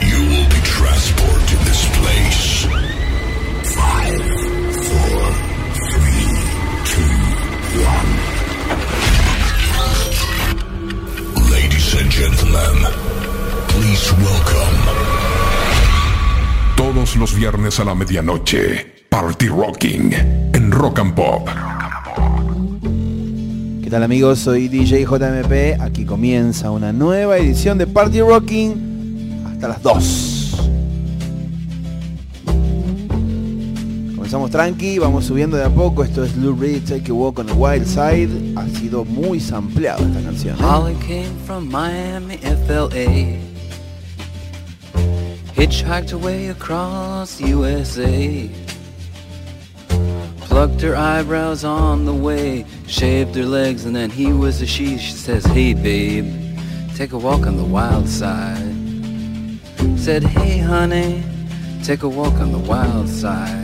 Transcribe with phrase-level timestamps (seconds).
[0.00, 0.60] You will be
[1.64, 2.66] this place.
[3.74, 4.24] Five,
[4.88, 5.20] four,
[5.90, 6.26] three,
[6.90, 7.14] two,
[7.84, 8.10] one.
[11.50, 12.76] Ladies and gentlemen,
[13.68, 14.78] please welcome.
[16.76, 20.12] Todos los viernes a la medianoche, Party Rocking
[20.52, 21.73] en Rock and Pop.
[23.94, 24.40] ¿Qué tal amigos?
[24.40, 25.80] Soy DJ JMP.
[25.80, 30.54] Aquí comienza una nueva edición de Party Rocking hasta las 2.
[34.16, 36.02] Comenzamos tranqui, vamos subiendo de a poco.
[36.02, 38.54] Esto es Lou Reed, Take a Walk on the Wild Side.
[38.56, 40.56] Ha sido muy sampleado esta canción.
[40.58, 40.64] ¿eh?
[40.64, 43.38] Holly came from Miami, FLA.
[45.54, 48.50] Hitchhiked away across USA.
[50.54, 52.64] Plucked her eyebrows on the way,
[52.94, 54.96] shaved her legs, and then he was a she.
[54.98, 56.32] She says, Hey babe,
[56.94, 58.74] take a walk on the wild side.
[59.96, 61.24] Said, Hey honey,
[61.82, 63.63] take a walk on the wild side.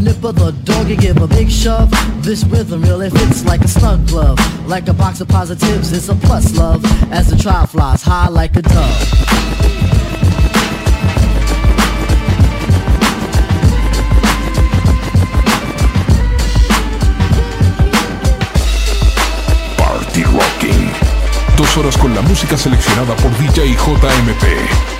[0.00, 1.90] nipper the dog and give a big shove.
[2.22, 4.38] This rhythm really fits like a snug glove.
[4.66, 6.84] Like a box of positives, it's a plus love.
[7.12, 9.40] As the Tribe flies high like a dove.
[21.60, 24.99] Dos horas con la música seleccionada por DJ JMP.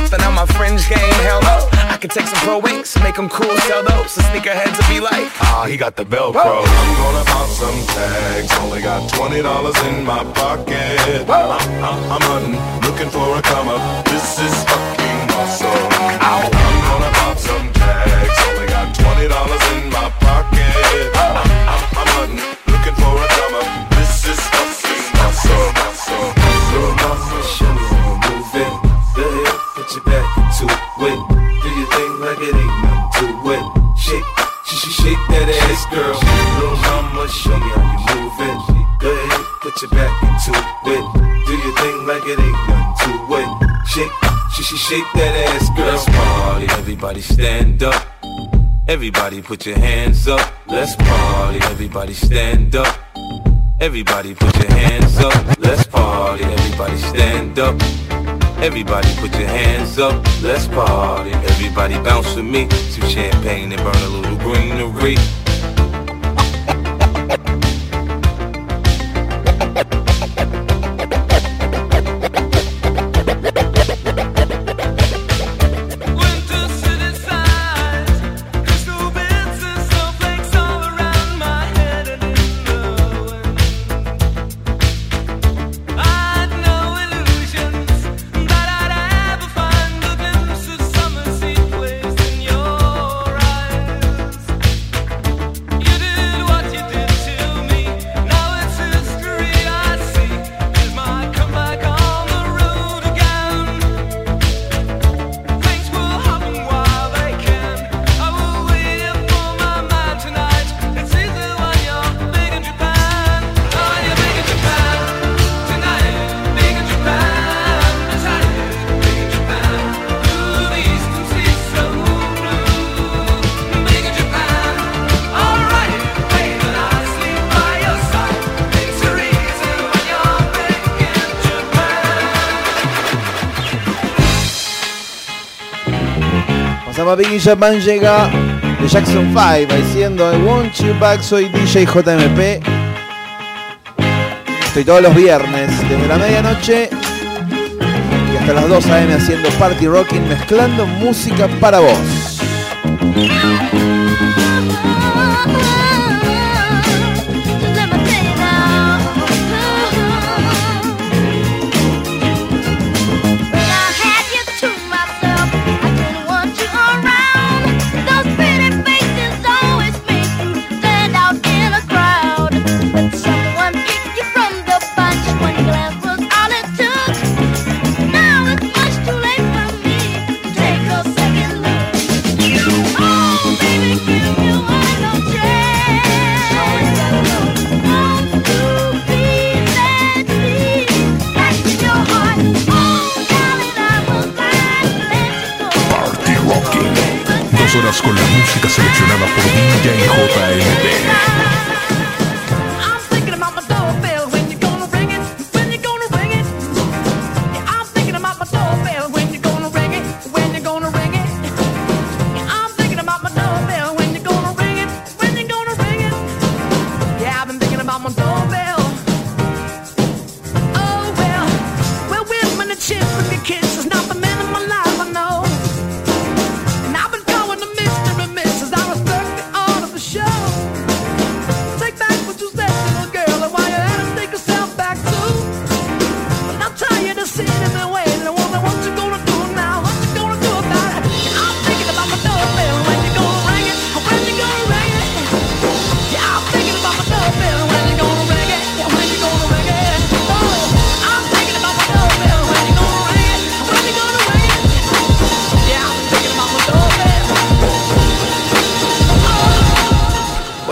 [0.09, 1.13] on my fringe game.
[1.21, 1.69] Hell no.
[1.93, 4.11] I can take some pro wings, make them cool, sell those.
[4.11, 6.65] So sneakerheads will be like, ah, he got the Velcro.
[6.65, 8.51] I'm gonna pop some tags.
[8.59, 11.29] Only got twenty dollars in my pocket.
[11.29, 11.51] I'm,
[11.85, 14.05] I'm, I'm hunting, looking for a come up.
[14.05, 15.83] This is fucking awesome.
[16.19, 16.51] I'm
[16.89, 18.37] gonna pop some tags.
[18.49, 19.80] Only got twenty dollars in
[31.03, 31.19] it.
[31.61, 33.63] Do your thing like it ain't nothing to it.
[33.97, 34.27] Shake,
[34.65, 36.13] sh sh shake that ass, girl.
[36.13, 38.59] Little mama, show me how you move it.
[39.01, 40.51] Go ahead, put your back into
[40.93, 41.05] it.
[41.45, 43.49] Do your thing like it ain't nothing to it.
[43.87, 44.15] Shake,
[44.53, 45.87] sh sh shake that ass, girl.
[45.87, 48.07] Let's party, everybody stand up.
[48.87, 50.53] Everybody put your hands up.
[50.67, 52.97] Let's party, everybody stand up.
[53.81, 55.57] Everybody put your hands up.
[55.57, 56.43] Let's party.
[56.43, 58.40] Everybody stand up.
[58.61, 60.23] Everybody put your hands up.
[60.43, 61.31] Let's party.
[61.31, 62.69] Everybody bounce with me.
[62.69, 65.15] Some champagne and burn a little greenery.
[137.11, 137.11] Japan.
[137.11, 138.29] Pasamos a Biggie Japan llega
[138.81, 142.63] de Jackson 5 diciendo I want you back, soy DJ JMP.
[144.67, 146.89] Estoy todos los viernes desde la medianoche
[148.33, 152.39] y hasta las 2 am haciendo party rocking mezclando música para vos.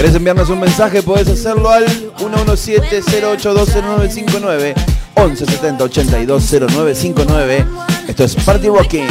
[0.00, 1.02] ¿Querés enviarnos un mensaje?
[1.02, 1.84] Podés hacerlo al
[2.16, 4.72] 117-0812-959
[5.14, 7.66] 1170-820959.
[8.08, 9.04] Esto es Party Walking.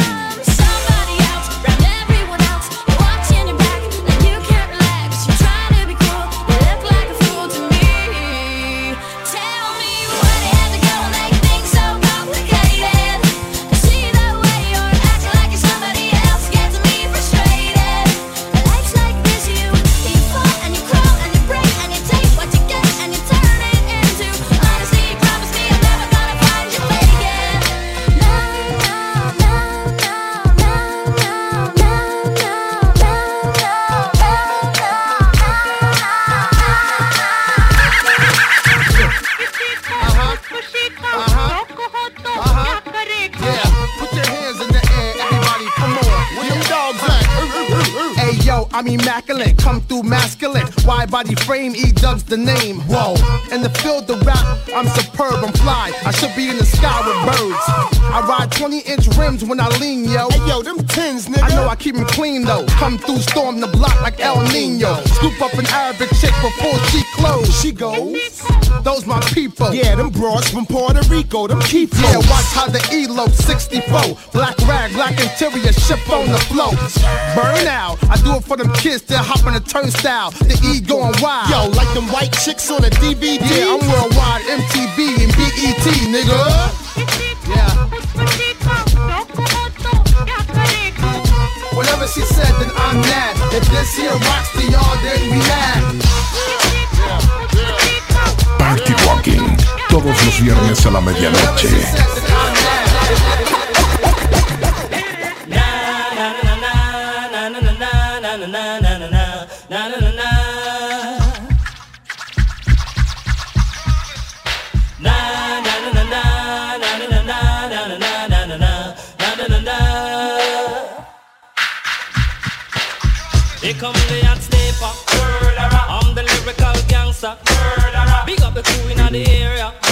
[49.70, 50.66] come through masculine.
[50.84, 52.80] Wide body frame, E dubs the name.
[52.88, 53.14] Whoa.
[53.54, 55.92] In the field of rap, I'm superb, I'm fly.
[56.04, 57.99] I should be in the sky with birds.
[58.12, 60.28] I ride 20 inch rims when I lean, yo.
[60.30, 61.42] Hey, yo, them tins, nigga.
[61.44, 62.66] I know I keep them clean, though.
[62.66, 64.94] Come through, storm the block like El Nino.
[65.04, 67.48] Scoop up an Arabic chick before she close.
[67.62, 68.42] She goes,
[68.82, 69.72] those my people.
[69.72, 74.18] Yeah, them broads from Puerto Rico, them keep Yeah, watch how the ELO 64.
[74.32, 76.74] Black rag, black interior, ship on the float.
[77.36, 77.98] Burn out.
[78.10, 80.32] I do it for them kids, they're hopping a turnstile.
[80.32, 81.48] The E going wild.
[81.48, 83.38] Yo, like them white chicks on a DVD.
[83.38, 87.29] Yeah, I'm worldwide, MTV and BET, nigga.
[91.72, 93.36] Whatever she said, then I'm mad.
[93.54, 95.80] If this here rocks to y'all, then we mad.
[98.58, 98.94] Party
[99.88, 102.59] todos los viernes a la medianoche.
[127.20, 127.36] gangster.
[127.54, 128.22] Murderer.
[128.26, 129.89] Big up the crew in the area.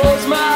[0.00, 0.47] Close my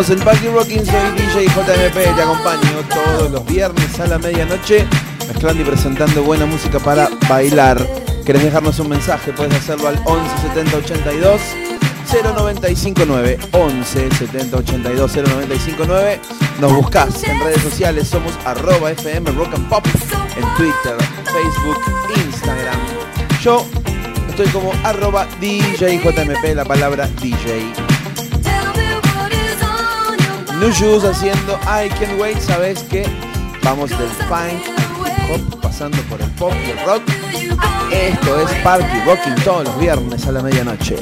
[0.00, 4.86] Estamos en Party Rocking, soy DJ JMP, te acompaño todos los viernes a la medianoche
[5.28, 7.86] mezclando y presentando buena música para bailar.
[8.24, 9.30] ¿Querés dejarnos un mensaje?
[9.34, 11.42] Puedes hacerlo al 11 70 82
[12.10, 16.20] 0959 11 0959
[16.60, 21.78] Nos buscás en redes sociales, somos arroba FM Rock and Pop en Twitter, Facebook,
[22.24, 22.80] Instagram.
[23.42, 23.66] Yo
[24.30, 27.70] estoy como arroba DJJMP, la palabra DJ
[30.60, 32.38] New Shoes haciendo I Can Wait.
[32.38, 33.06] Sabes que
[33.62, 34.62] vamos del funk
[35.32, 37.02] hop pasando por el pop y el rock.
[37.90, 40.96] Esto es Party Rocking todos los viernes a la medianoche.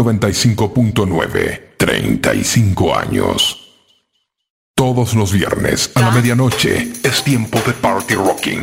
[0.00, 1.76] 95.9.
[1.76, 3.56] 35 años.
[4.74, 6.10] Todos los viernes a la ah.
[6.12, 8.62] medianoche es tiempo de Party Rocking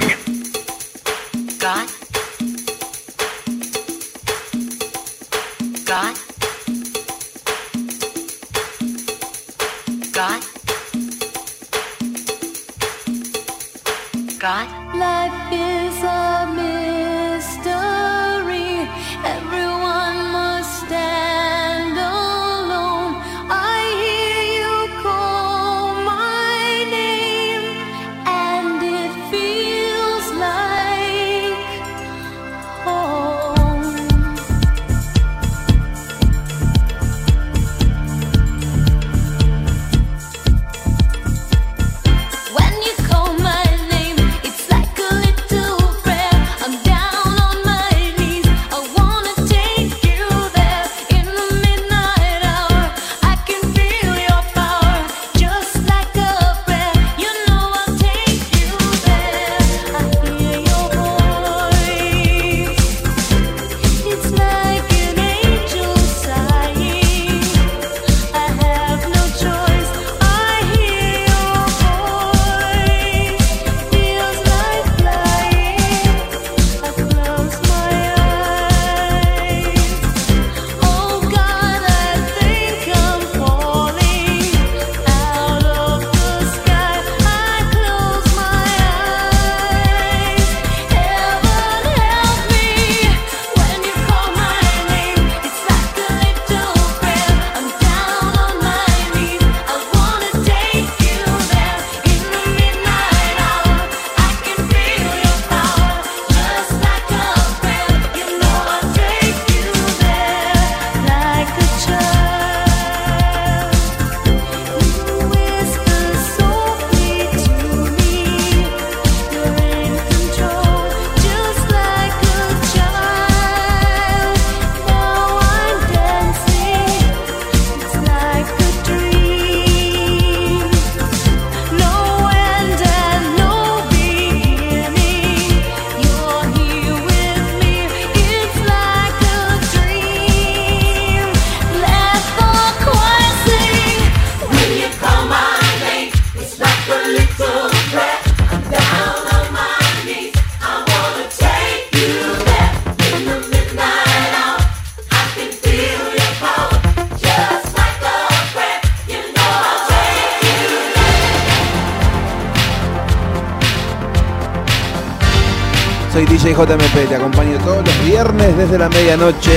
[166.18, 169.52] soy DJ JMP, te acompaño todos los viernes desde la medianoche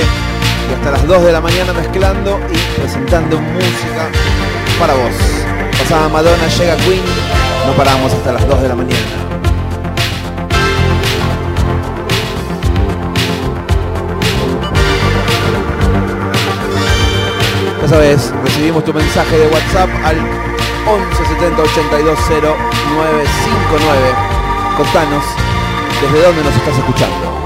[0.69, 4.09] y hasta las 2 de la mañana mezclando y presentando música
[4.79, 5.11] para vos.
[5.79, 7.01] Pasada Madonna, llega Queen,
[7.65, 8.99] no paramos hasta las 2 de la mañana.
[17.81, 20.17] Ya sabes, recibimos tu mensaje de WhatsApp al
[20.85, 22.55] 11 70 82 0
[22.93, 23.99] 959.
[24.77, 25.50] Contanos
[26.01, 27.41] desde dónde nos estás escuchando.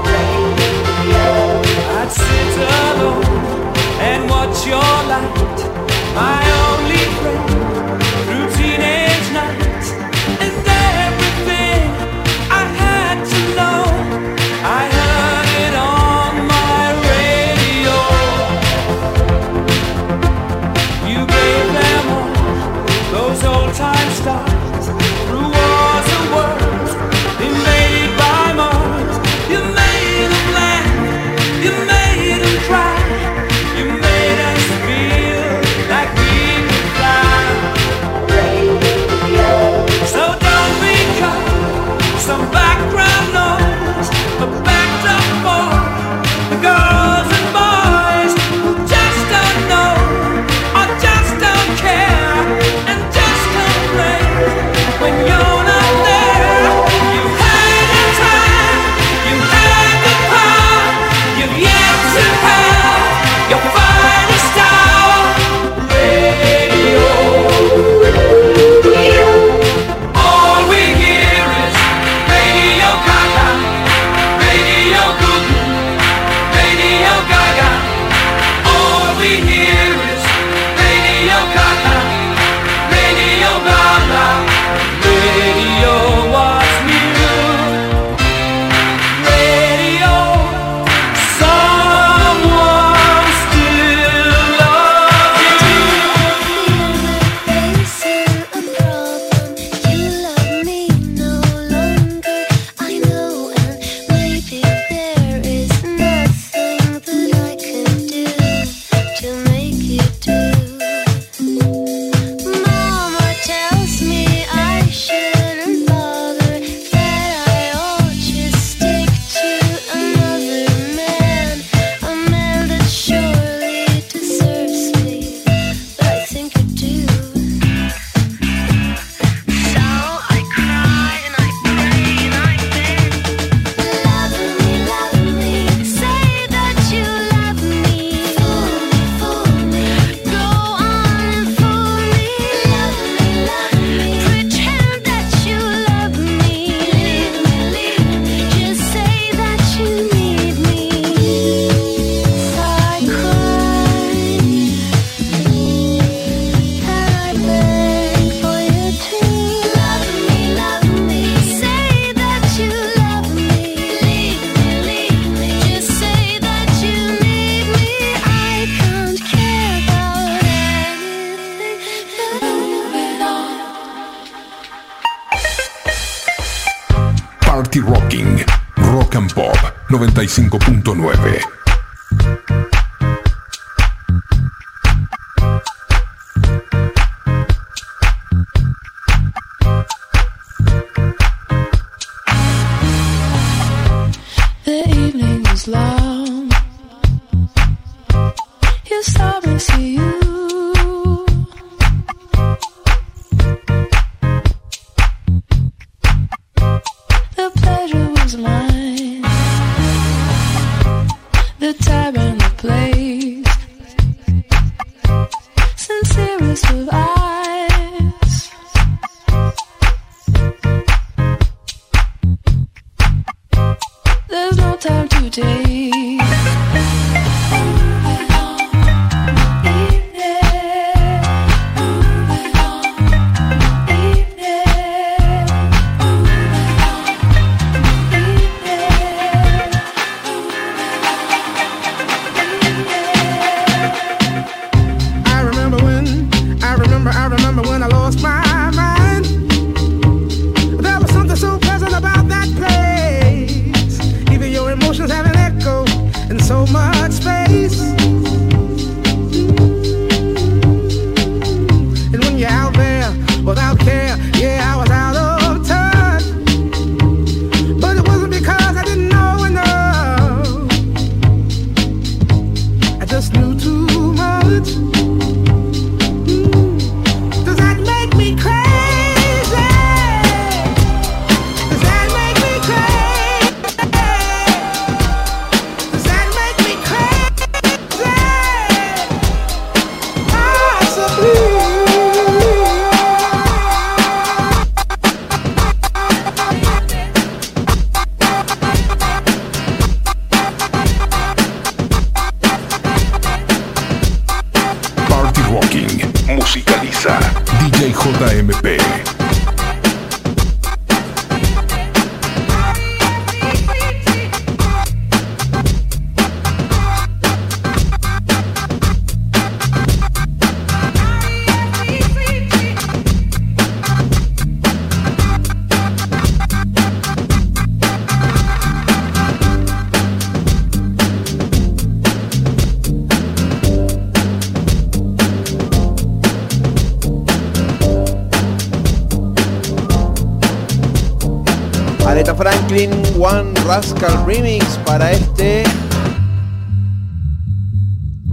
[342.34, 345.62] Franklin One Rascal Remix para este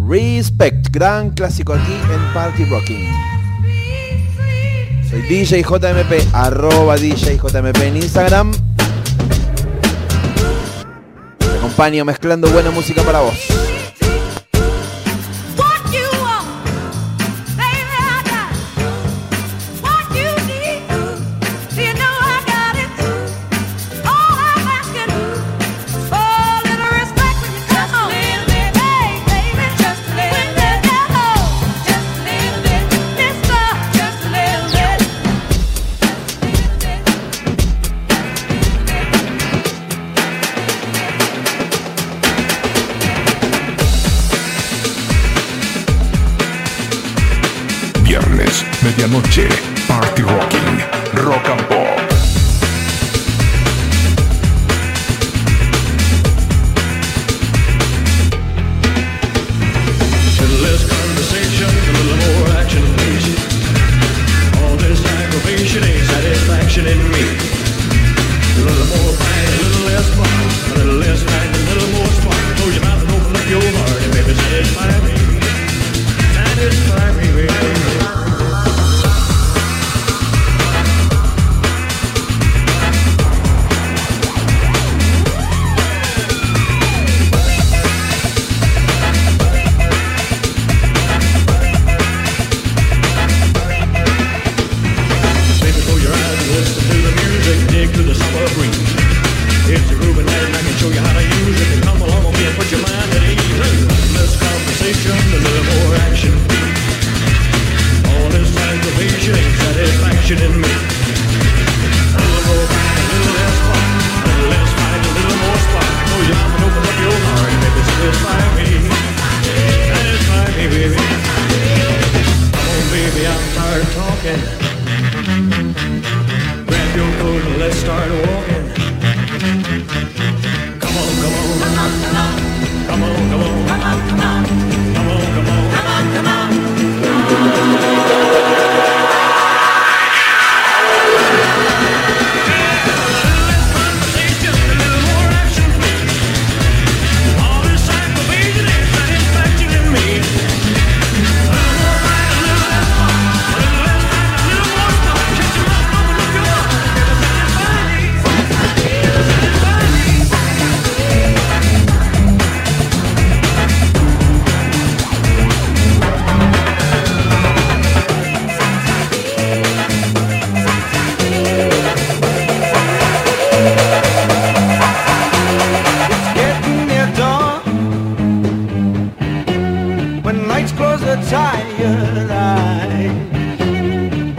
[0.07, 3.09] Respect, gran clásico aquí en Party Rocking.
[5.09, 8.51] Soy DJ JMP, arroba DJJMP en Instagram.
[11.37, 13.72] Te acompaño mezclando buena música para vos.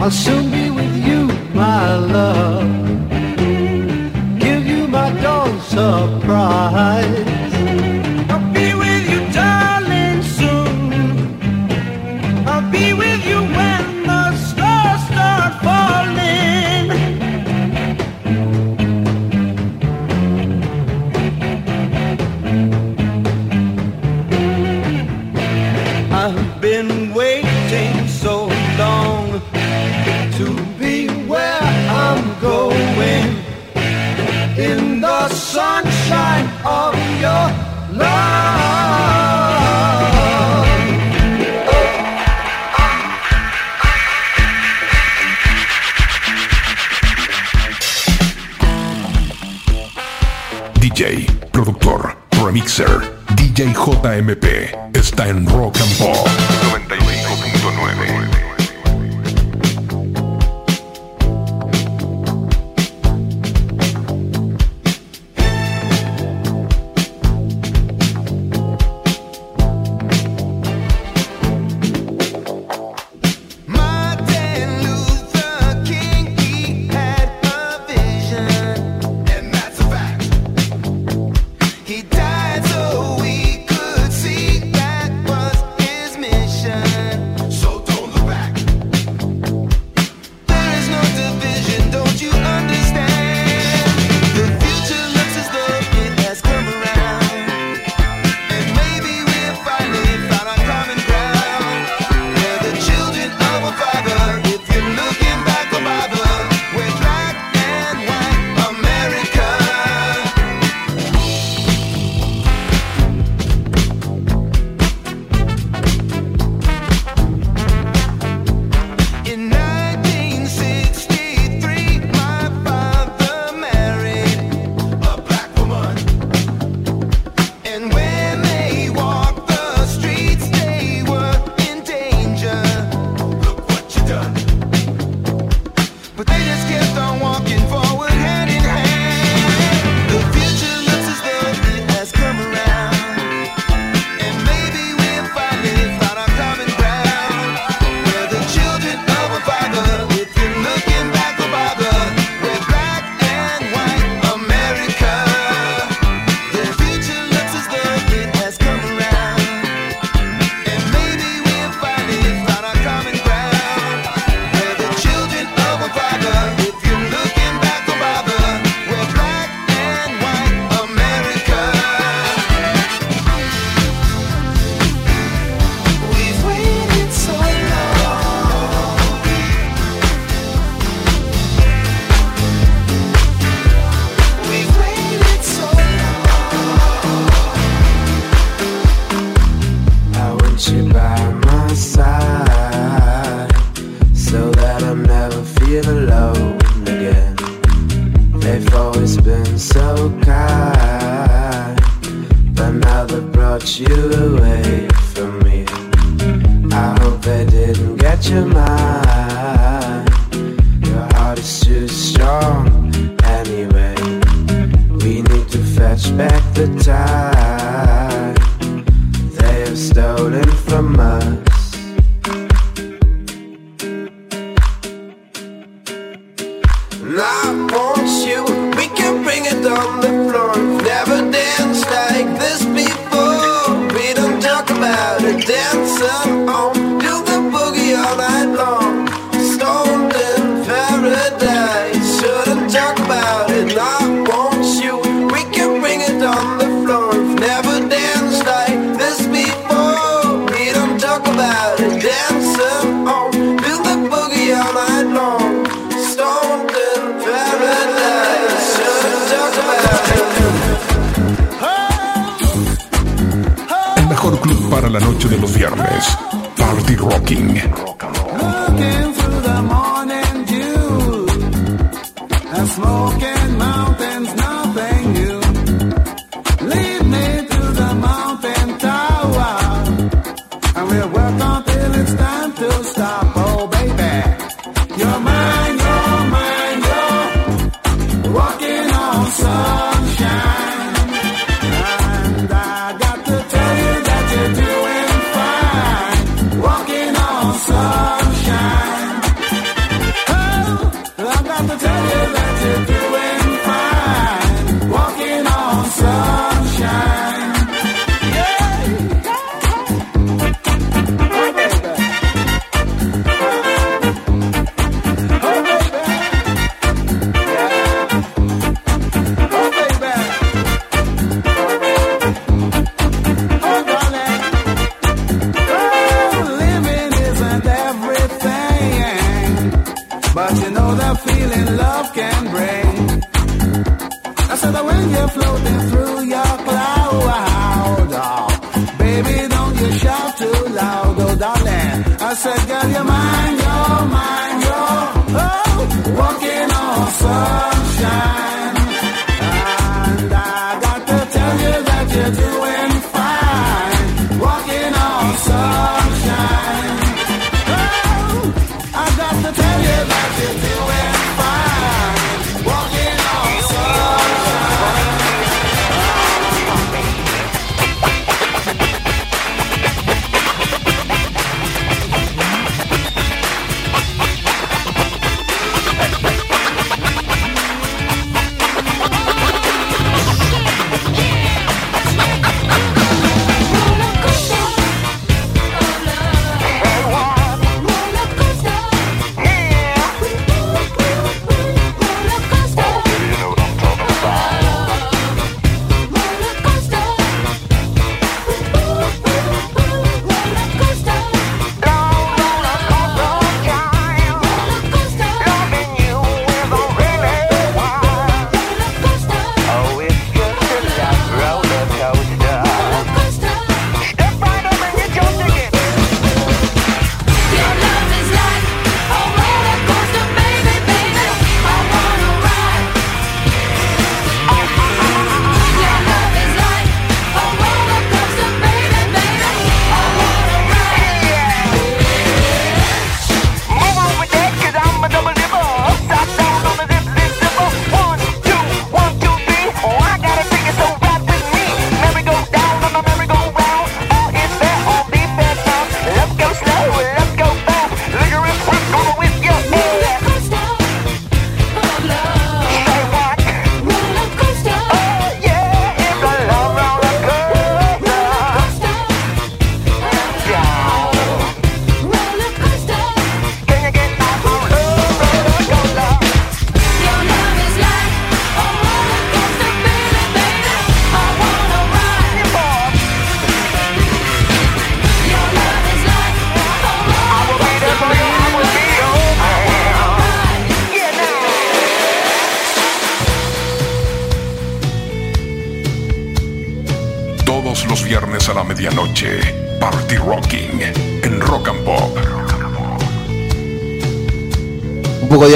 [0.05, 0.64] I'll soon be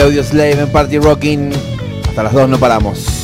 [0.10, 1.52] Un poco de audio slave en Party Rocking.
[2.08, 3.19] Hasta las 2 no paramos.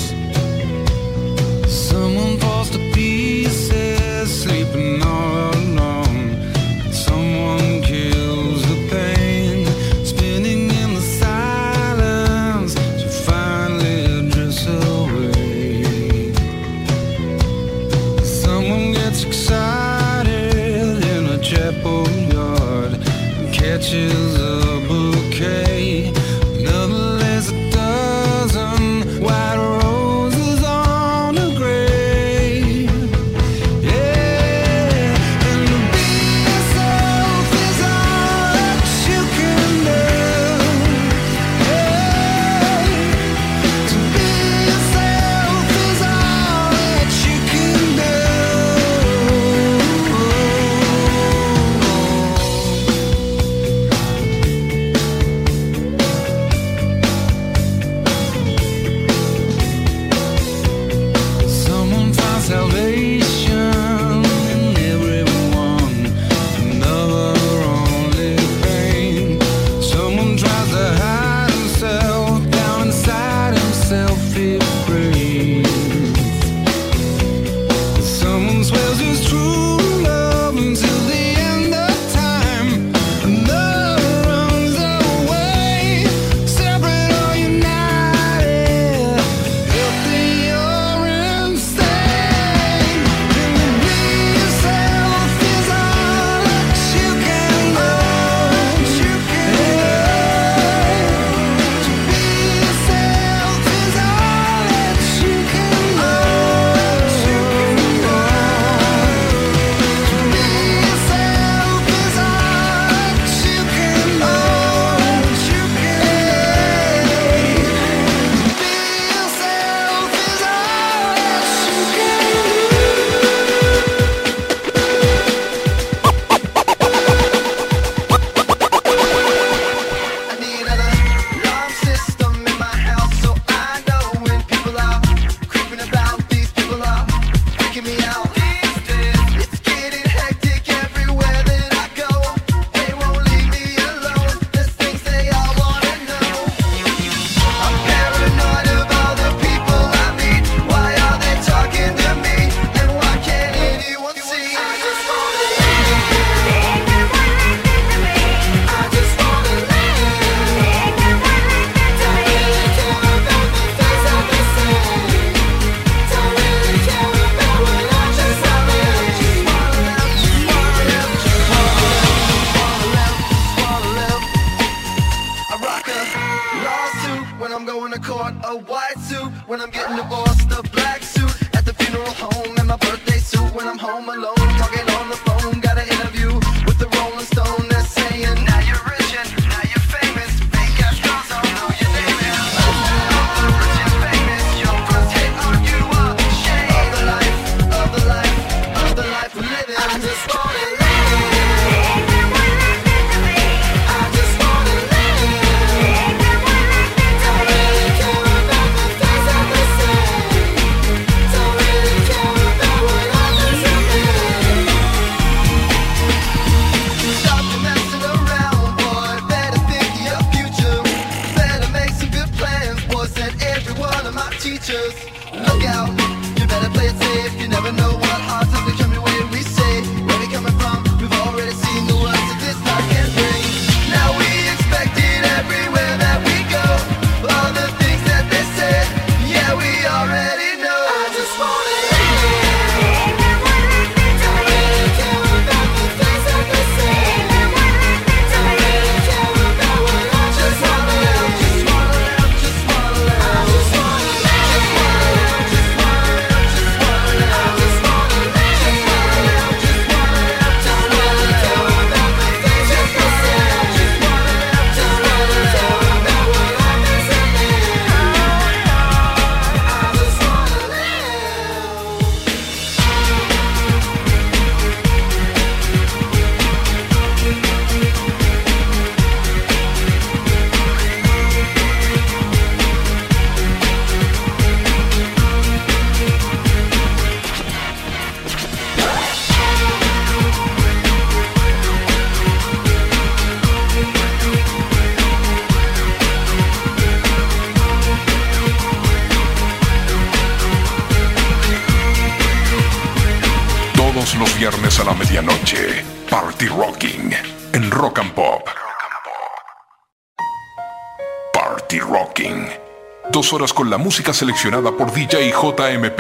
[313.70, 316.00] la música seleccionada por DJ JMP.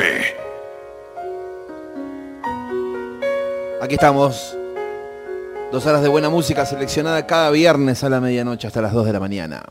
[3.82, 4.55] Aquí estamos.
[5.72, 9.13] Dos horas de buena música seleccionada cada viernes a la medianoche hasta las 2 de
[9.13, 9.63] la mañana.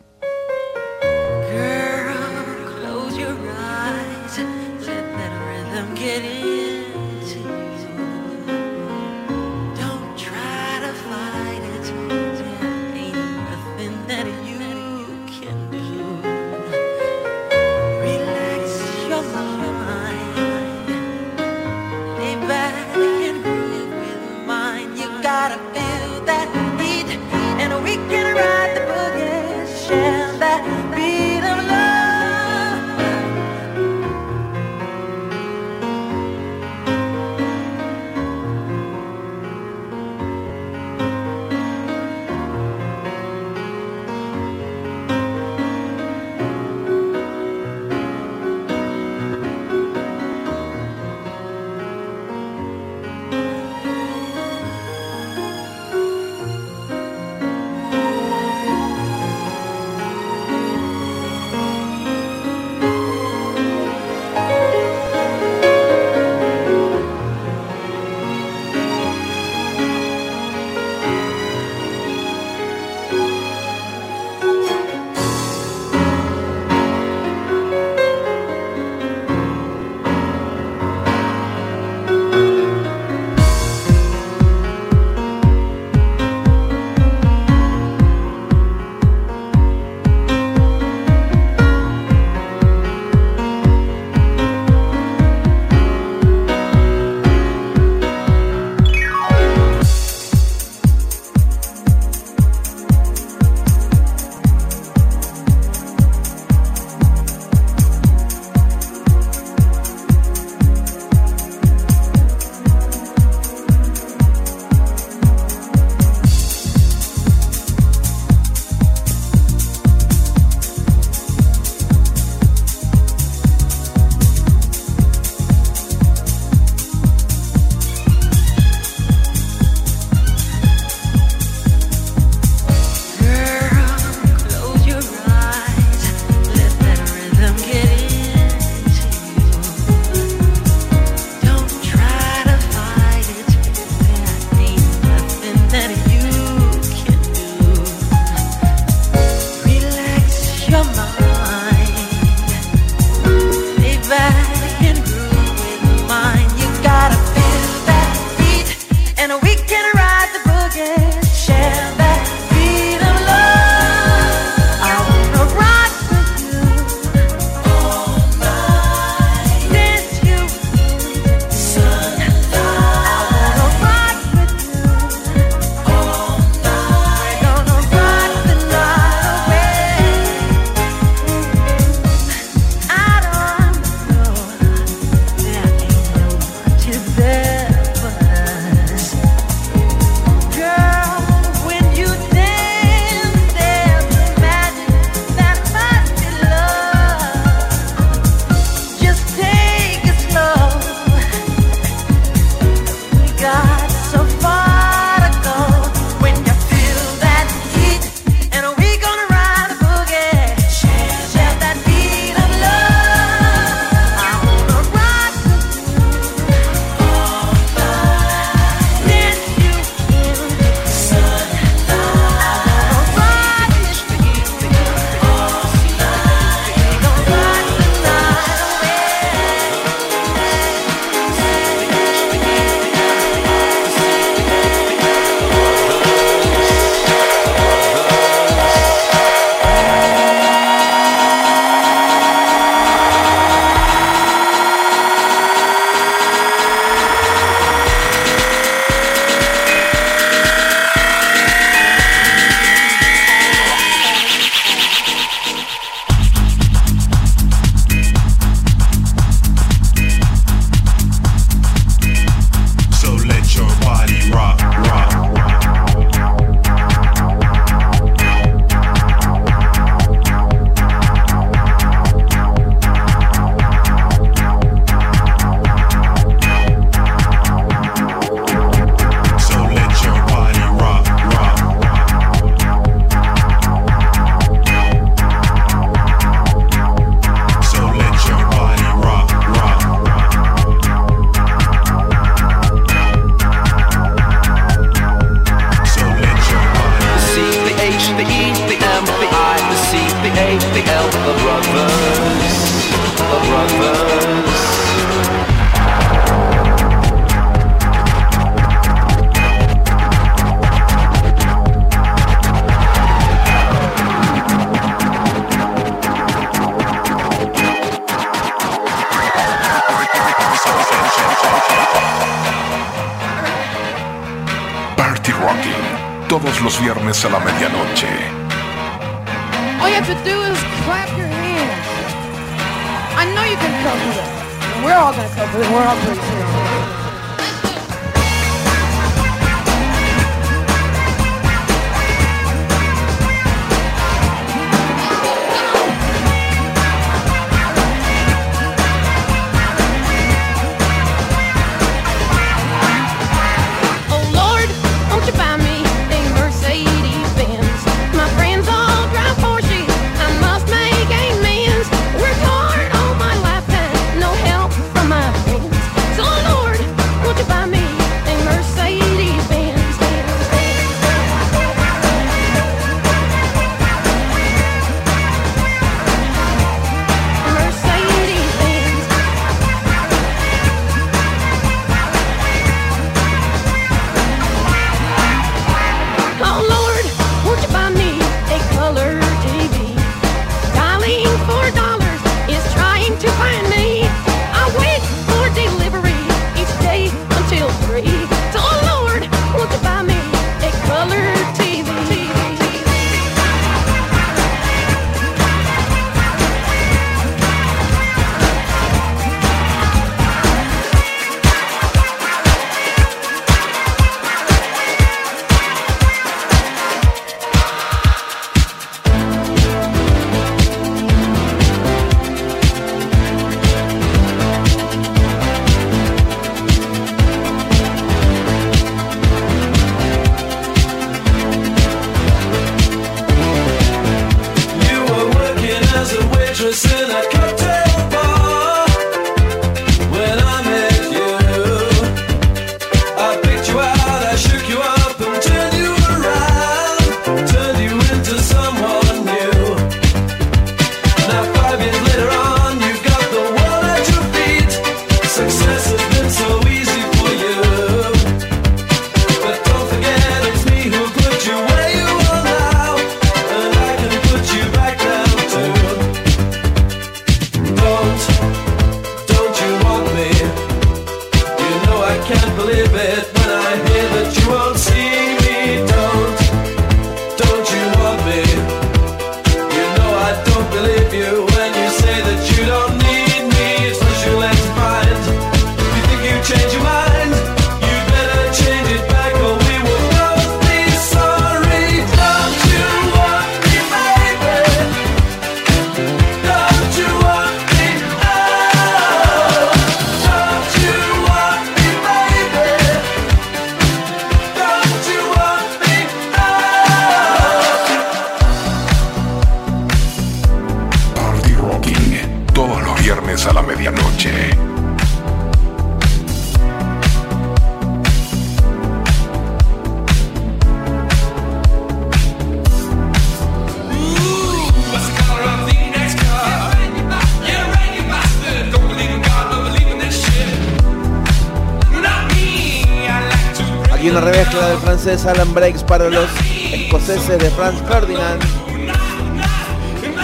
[535.98, 536.28] para los
[536.72, 538.42] escoceses de Franz Ferdinand.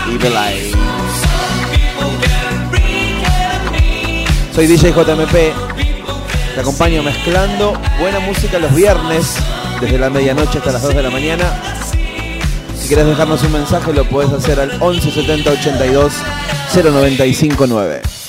[0.09, 0.73] Evil Eye.
[4.53, 5.33] Soy DJ JMP.
[6.55, 9.37] Te acompaño mezclando buena música los viernes,
[9.81, 11.45] desde la medianoche hasta las 2 de la mañana.
[12.77, 16.13] Si quieres dejarnos un mensaje, lo puedes hacer al 11 70 82
[16.75, 18.20] 0959.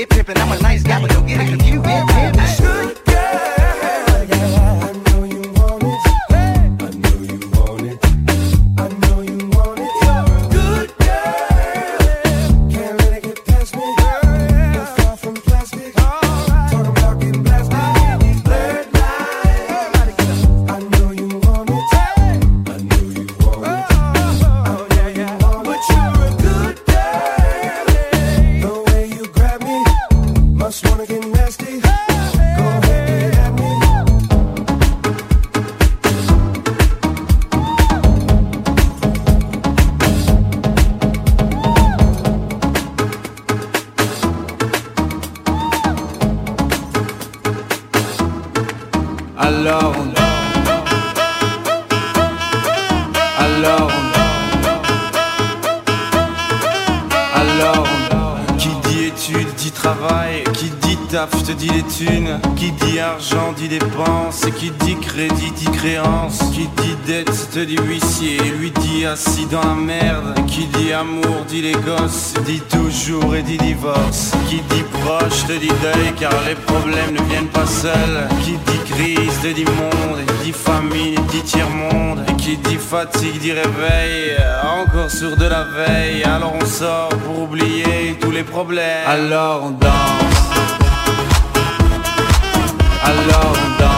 [0.00, 1.07] I'm a nice guy,
[76.20, 81.14] car les problèmes ne viennent pas seuls, qui dit crise dit monde, et dit famine
[81.30, 84.36] dit tiers-monde, et qui dit fatigue dit réveil,
[84.82, 89.06] encore sur de la veille, alors on sort pour oublier tous les problèmes.
[89.06, 90.38] Alors on danse.
[93.04, 93.97] Alors on danse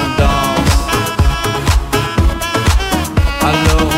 [3.43, 3.90] I know.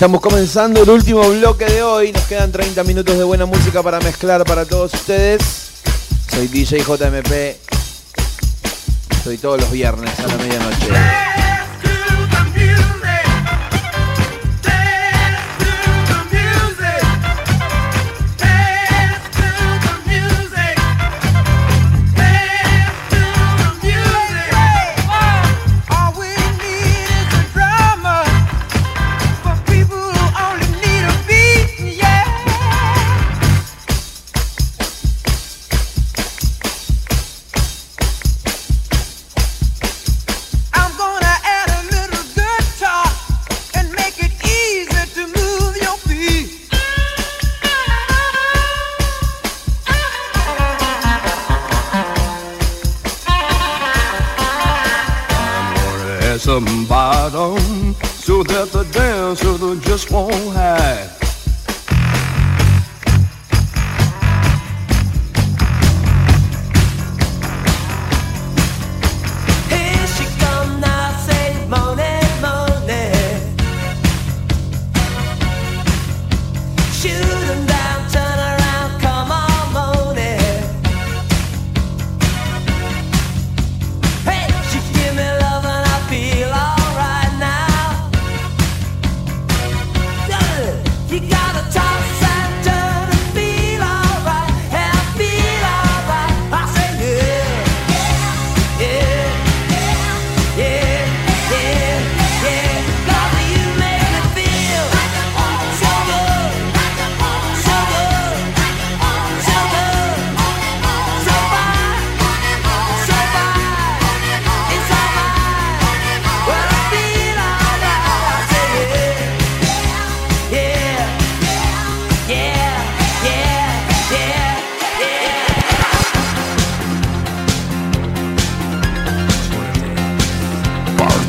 [0.00, 2.10] Estamos comenzando el último bloque de hoy.
[2.10, 5.42] Nos quedan 30 minutos de buena música para mezclar para todos ustedes.
[6.26, 7.58] Soy DJ JMP.
[9.10, 11.29] Estoy todos los viernes a la medianoche.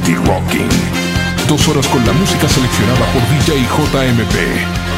[0.04, 0.70] Dirty Rocking.
[1.48, 4.91] Dos horas con la música seleccionada por DJ JMP.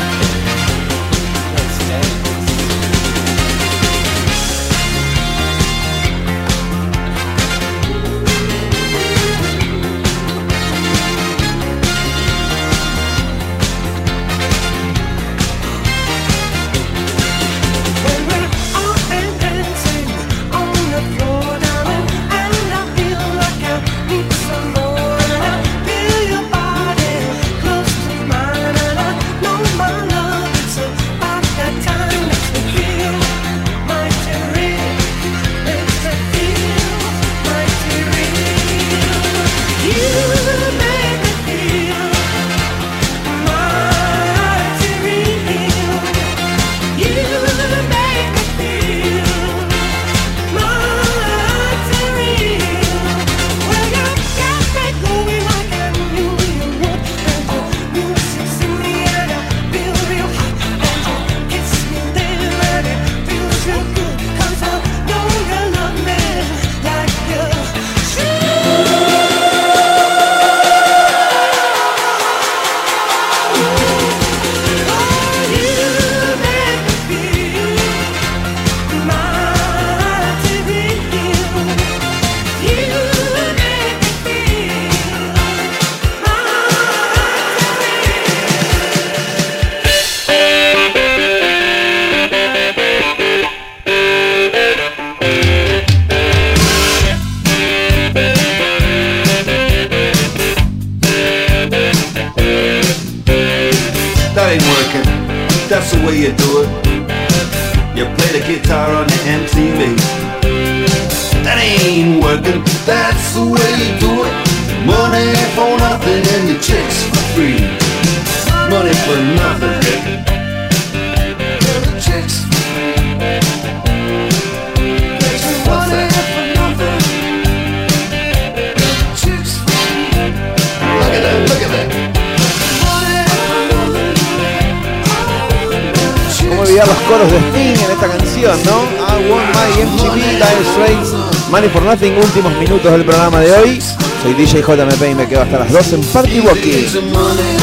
[144.62, 147.63] JMP y me quedo hasta las 2 en Party Walking.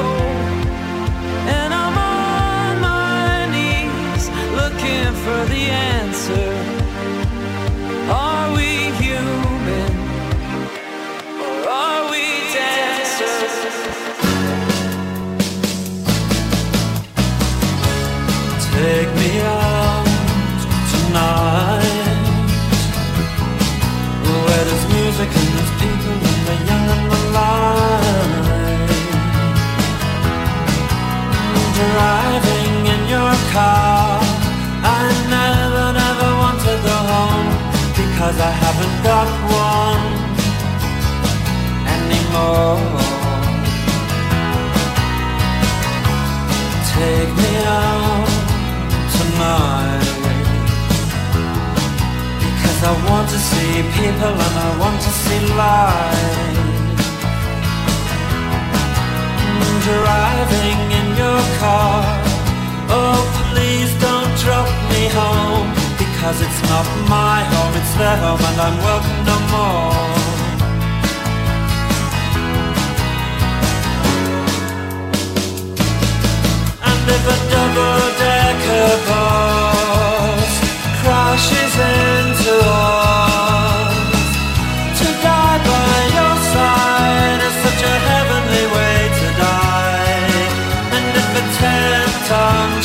[0.00, 6.77] And I'm on my knees looking for the answer.
[31.78, 34.18] driving in your car.
[34.96, 35.00] I
[35.36, 37.48] never, never want to go home
[38.00, 39.28] because I haven't got
[39.66, 40.04] one
[41.96, 42.82] anymore.
[46.94, 48.30] Take me out
[49.16, 50.06] tonight
[52.44, 56.56] because I want to see people and I want to see life.
[59.88, 61.98] Driving your car.
[62.96, 63.20] Oh,
[63.50, 65.68] please don't drop me home.
[65.98, 69.92] Because it's not my home, it's their home, and I'm welcome no more.
[76.88, 80.52] And if a double decker bus
[81.00, 83.87] crashes into us.
[92.28, 92.77] tongue.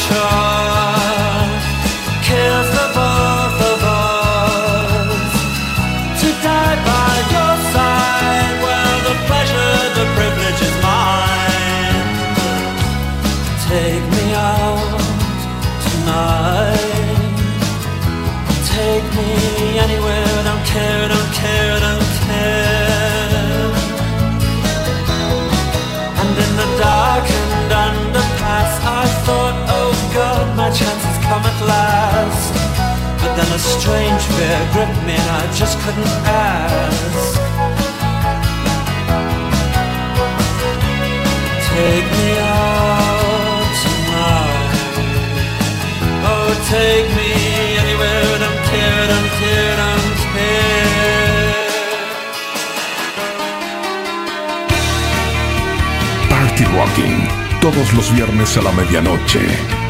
[31.34, 32.54] come at last.
[33.22, 36.14] But then a strange fear gripped me and I just couldn't
[36.46, 37.32] ask.
[41.74, 42.30] Take me
[42.62, 44.96] out tonight.
[46.32, 47.32] Oh, take me
[47.84, 50.92] anywhere and I'm scared, I'm scared, I'm scared.
[56.34, 57.18] Party Rocking,
[57.60, 59.83] todos los viernes a la medianoche.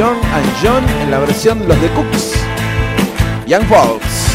[0.00, 2.32] And John en la versión Los The Cooks.
[3.48, 4.28] Young Folks.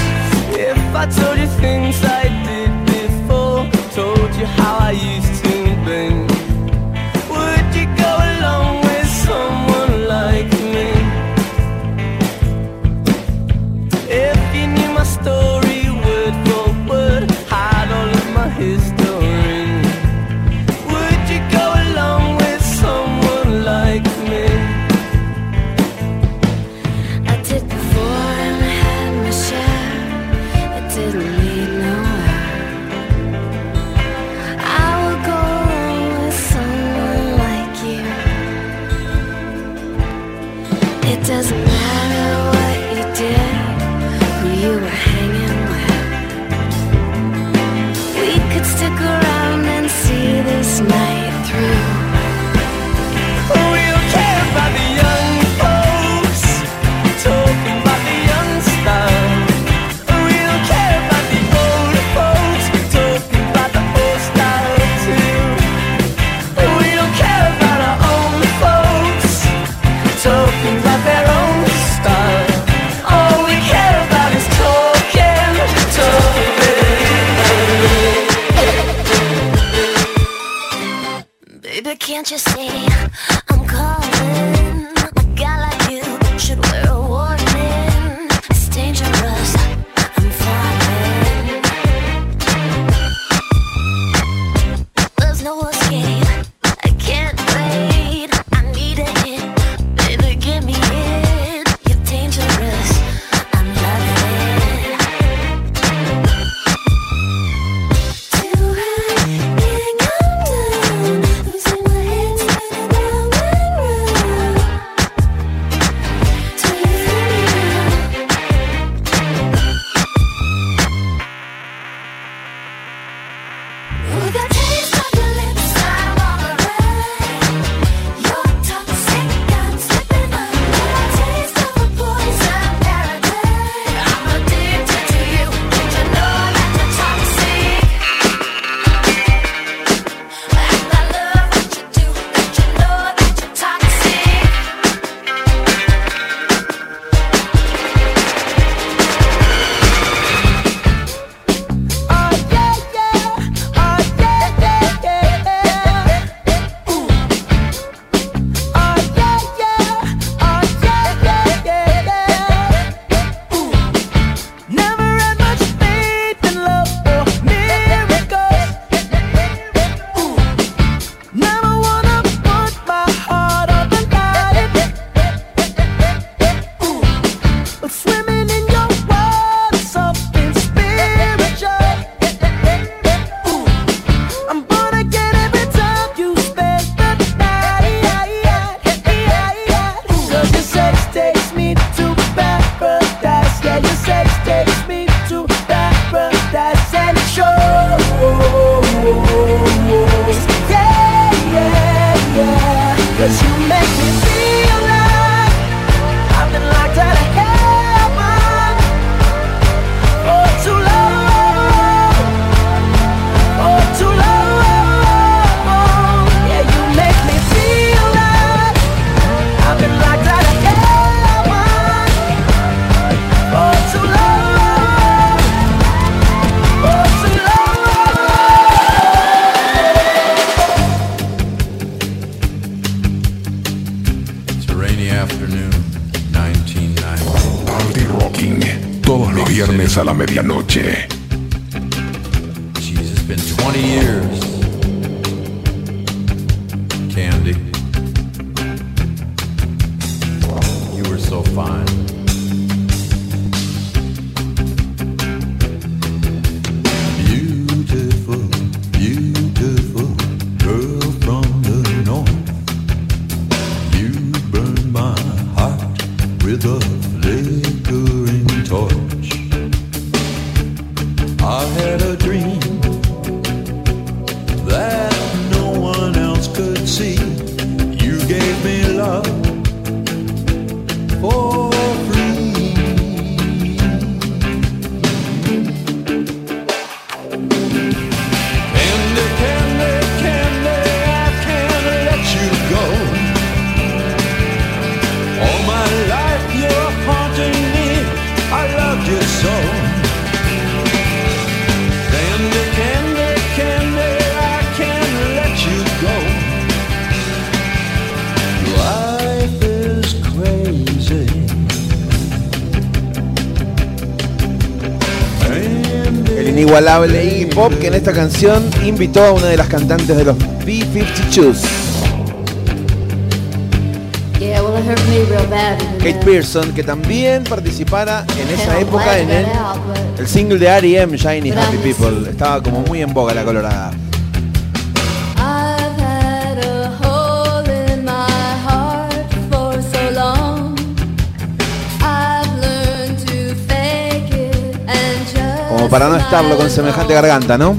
[316.84, 321.62] inigualable Pop, que en esta canción invitó a una de las cantantes de los B-52s.
[326.00, 329.46] Kate Pearson, que también participara en esa época en el,
[330.20, 331.18] el single de R.E.M.
[331.18, 332.30] Shiny Happy People.
[332.30, 333.92] Estaba como muy en boga la colorada.
[345.90, 347.76] para no estarlo con semejante garganta, ¿no?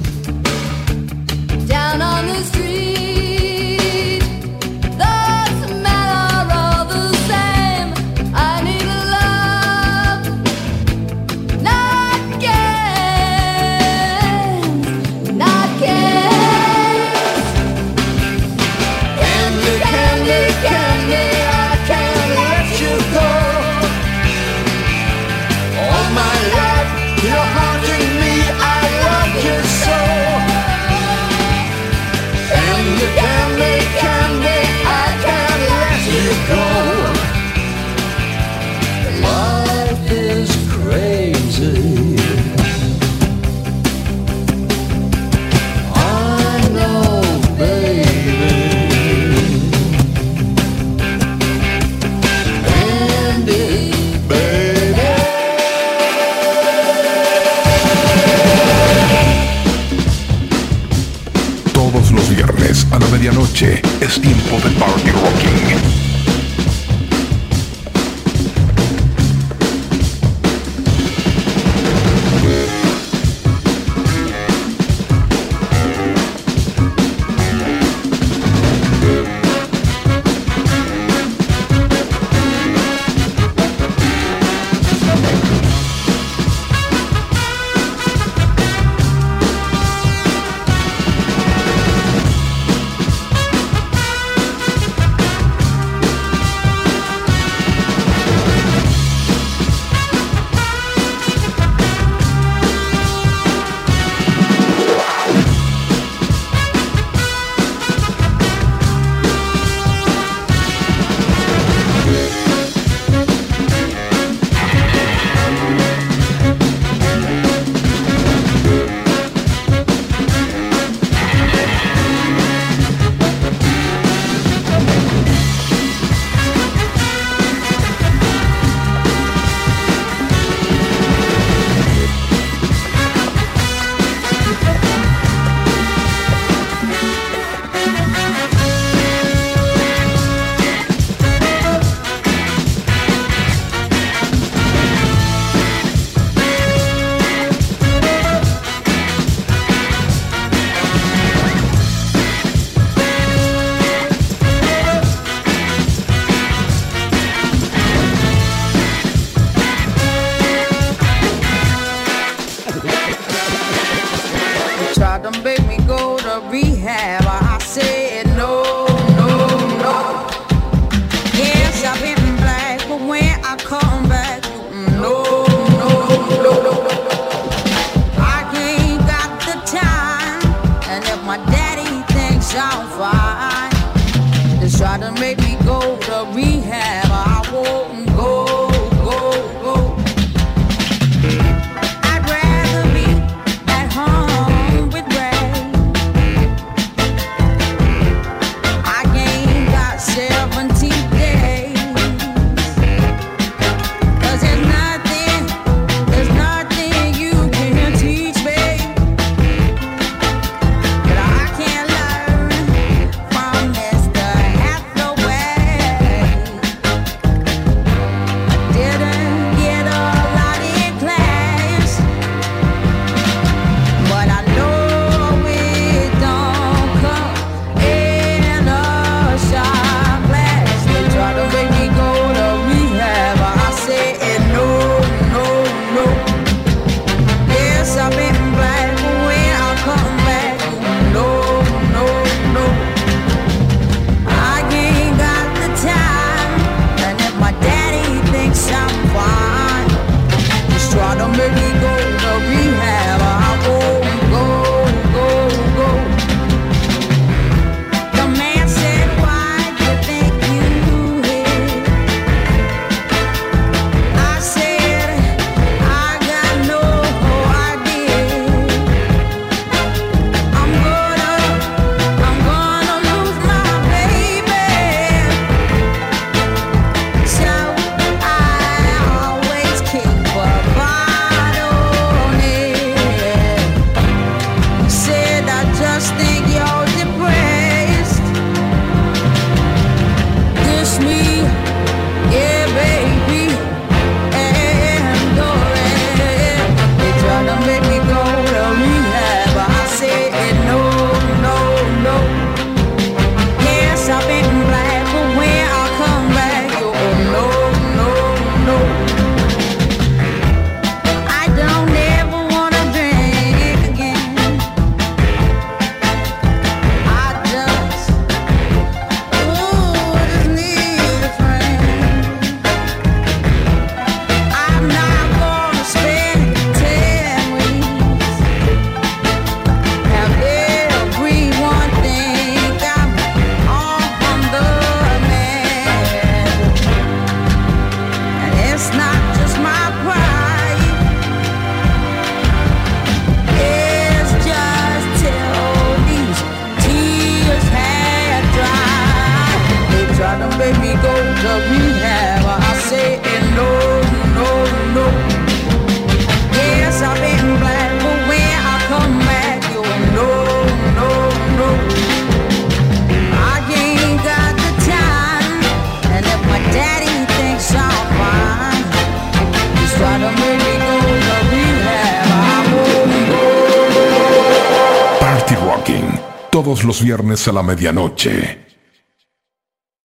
[377.04, 378.63] Viernes a la medianoche.